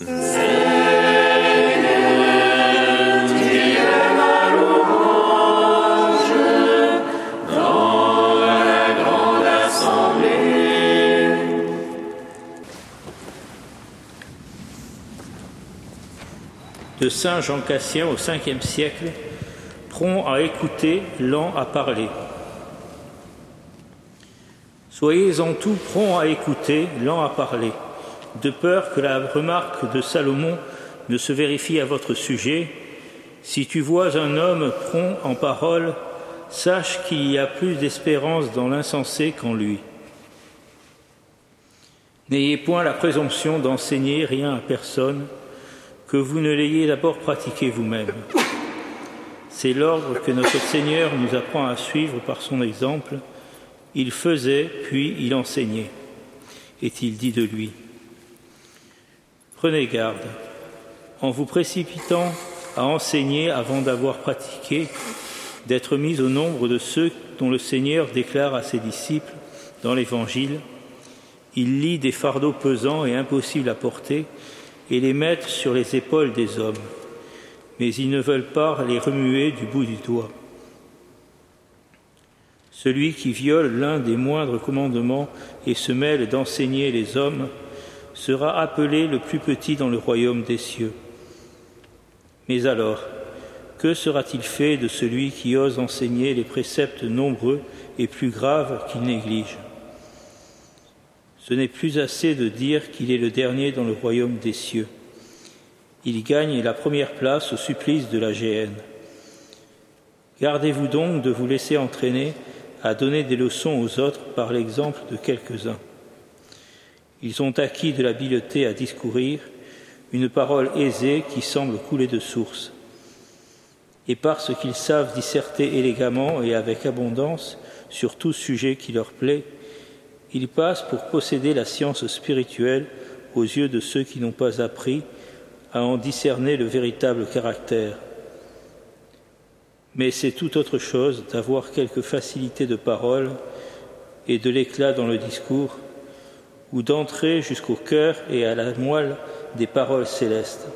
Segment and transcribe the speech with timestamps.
[0.00, 0.08] de
[17.08, 19.12] Saint Jean Cassien au 5e siècle,
[19.90, 22.08] prompt à écouter, lent à parler.
[24.90, 27.72] Soyez en tout prompt à écouter, lent à parler,
[28.42, 30.58] de peur que la remarque de Salomon
[31.08, 32.68] ne se vérifie à votre sujet.
[33.42, 35.94] Si tu vois un homme prompt en parole,
[36.48, 39.78] sache qu'il y a plus d'espérance dans l'insensé qu'en lui.
[42.30, 45.26] N'ayez point la présomption d'enseigner rien à personne,
[46.08, 48.12] que vous ne l'ayez d'abord pratiqué vous-même.
[49.50, 53.16] C'est l'ordre que notre Seigneur nous apprend à suivre par son exemple.
[53.94, 55.90] Il faisait, puis il enseignait,
[56.82, 57.72] est-il dit de lui.
[59.64, 60.18] Prenez garde,
[61.22, 62.30] en vous précipitant
[62.76, 64.88] à enseigner avant d'avoir pratiqué,
[65.66, 69.32] d'être mis au nombre de ceux dont le Seigneur déclare à ses disciples
[69.82, 70.60] dans l'Évangile,
[71.56, 74.26] il lit des fardeaux pesants et impossibles à porter,
[74.90, 76.74] et les mettre sur les épaules des hommes,
[77.80, 80.28] mais ils ne veulent pas les remuer du bout du doigt.
[82.70, 85.30] Celui qui viole l'un des moindres commandements
[85.66, 87.48] et se mêle d'enseigner les hommes
[88.14, 90.92] sera appelé le plus petit dans le royaume des cieux.
[92.48, 93.02] Mais alors,
[93.78, 97.60] que sera-t-il fait de celui qui ose enseigner les préceptes nombreux
[97.98, 99.58] et plus graves qu'il néglige?
[101.38, 104.88] Ce n'est plus assez de dire qu'il est le dernier dans le royaume des cieux.
[106.06, 108.76] Il gagne la première place au supplice de la géhenne.
[110.40, 112.32] Gardez-vous donc de vous laisser entraîner
[112.82, 115.78] à donner des leçons aux autres par l'exemple de quelques-uns.
[117.24, 119.40] Ils ont acquis de l'habileté à discourir,
[120.12, 122.70] une parole aisée qui semble couler de source.
[124.06, 127.56] Et parce qu'ils savent disserter élégamment et avec abondance
[127.88, 129.42] sur tout sujet qui leur plaît,
[130.34, 132.84] ils passent pour posséder la science spirituelle
[133.34, 135.02] aux yeux de ceux qui n'ont pas appris
[135.72, 137.96] à en discerner le véritable caractère.
[139.94, 143.30] Mais c'est tout autre chose d'avoir quelque facilité de parole
[144.28, 145.78] et de l'éclat dans le discours,
[146.74, 149.16] ou d'entrer jusqu'au cœur et à la moelle
[149.56, 150.66] des paroles célestes,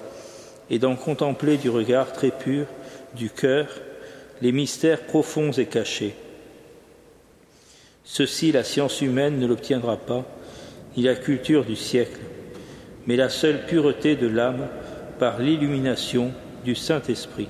[0.70, 2.66] et d'en contempler du regard très pur,
[3.14, 3.66] du cœur,
[4.40, 6.14] les mystères profonds et cachés.
[8.04, 10.24] Ceci, la science humaine ne l'obtiendra pas,
[10.96, 12.20] ni la culture du siècle,
[13.08, 14.68] mais la seule pureté de l'âme
[15.18, 16.30] par l'illumination
[16.64, 17.48] du Saint-Esprit.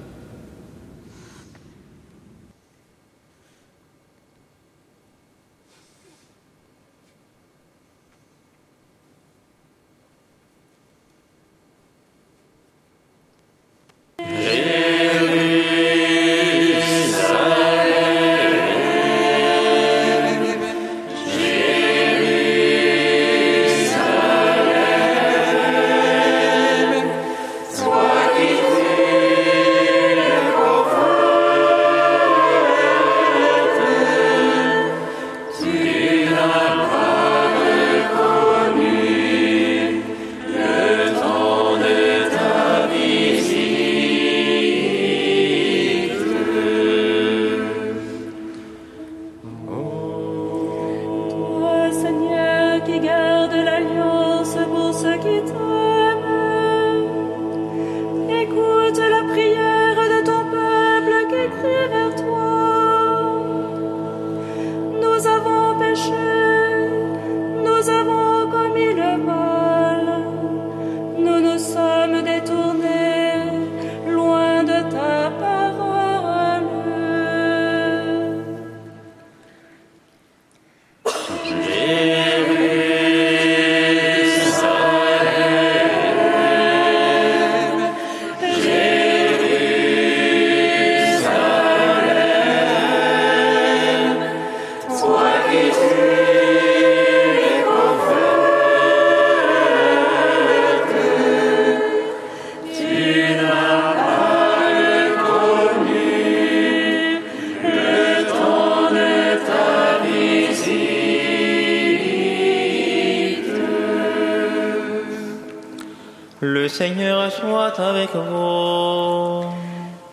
[116.40, 119.42] Le Seigneur soit avec vous.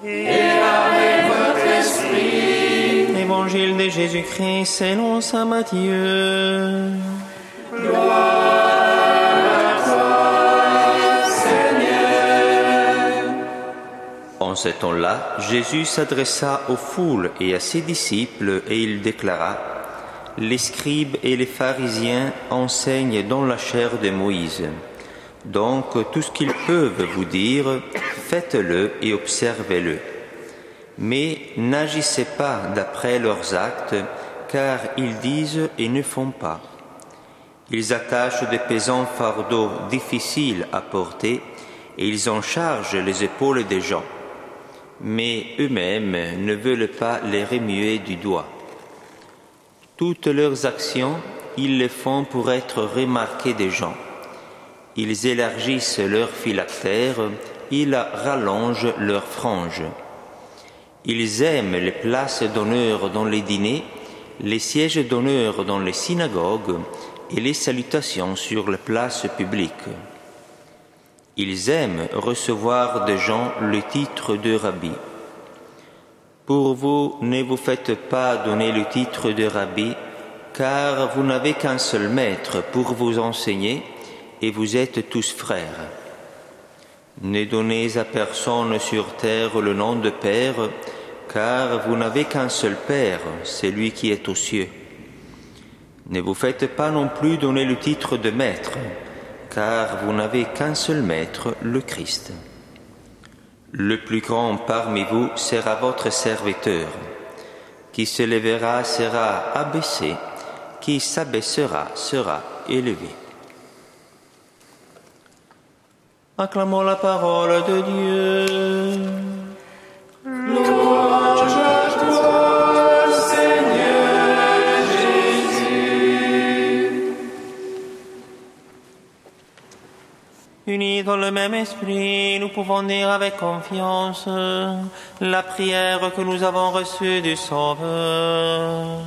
[0.04, 3.22] Et avec votre esprit.
[3.22, 6.94] Évangile de Jésus-Christ selon saint Matthieu.
[7.72, 8.16] Gloire
[9.54, 12.66] à toi, Seigneur.
[14.39, 19.60] En ce temps-là, Jésus s'adressa aux foules et à ses disciples et il déclara
[20.39, 24.63] Les scribes et les pharisiens enseignent dans la chair de Moïse.
[25.46, 30.00] Donc tout ce qu'ils peuvent vous dire, faites-le et observez-le.
[30.98, 33.96] Mais n'agissez pas d'après leurs actes,
[34.48, 36.62] car ils disent et ne font pas.
[37.72, 41.42] Ils attachent des pesants fardeaux difficiles à porter
[41.98, 44.04] et ils en chargent les épaules des gens.
[45.02, 48.48] Mais eux-mêmes ne veulent pas les remuer du doigt.
[49.98, 51.16] Toutes leurs actions,
[51.58, 53.96] ils les font pour être remarqués des gens.
[54.98, 57.30] Ils élargissent leurs phylactères,
[57.70, 59.84] ils rallongent leurs franges.
[61.06, 63.84] Ils aiment les places d'honneur dans les dîners,
[64.40, 66.80] les sièges d'honneur dans les synagogues
[67.30, 69.74] et les salutations sur les places publiques.
[71.38, 74.92] Ils aiment recevoir des gens le titre de rabbi.
[76.46, 79.94] Pour vous, ne vous faites pas donner le titre de rabbi,
[80.54, 83.84] car vous n'avez qu'un seul maître pour vous enseigner,
[84.42, 85.90] et vous êtes tous frères.
[87.22, 90.70] Ne donnez à personne sur terre le nom de Père,
[91.34, 94.68] car vous n'avez qu'un seul Père, c'est lui qui est aux cieux.
[96.10, 98.78] Ne vous faites pas non plus donner le titre de Maître,
[99.50, 102.32] car vous n'avez qu'un seul Maître, le Christ.
[103.72, 106.88] Le plus grand parmi vous sera votre serviteur.
[107.92, 110.16] Qui se lèvera sera abaissé,
[110.82, 113.10] qui s'abaissera sera élevé.
[116.38, 118.46] Acclamons la parole de Dieu.
[120.26, 125.64] Louange à toi, Seigneur Jésus.
[130.68, 134.28] Unis dans le même esprit, nous pouvons dire avec confiance
[135.22, 139.06] la prière que nous avons reçue du Sauveur.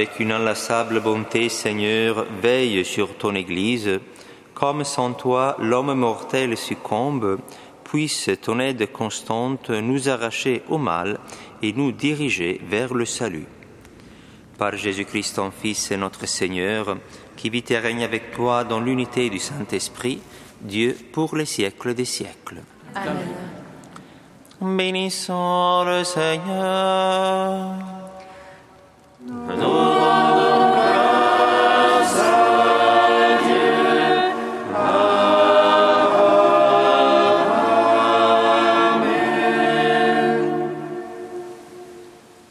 [0.00, 4.00] Avec une inlassable bonté, Seigneur, veille sur ton Église,
[4.54, 7.38] comme sans toi l'homme mortel succombe,
[7.84, 11.18] puisse ton aide constante nous arracher au mal
[11.60, 13.44] et nous diriger vers le salut.
[14.56, 16.96] Par Jésus-Christ, ton Fils et notre Seigneur,
[17.36, 20.22] qui vit et règne avec toi dans l'unité du Saint-Esprit,
[20.62, 22.62] Dieu pour les siècles des siècles.
[24.62, 27.99] Bénissons le Seigneur.
[29.56, 29.99] Lord.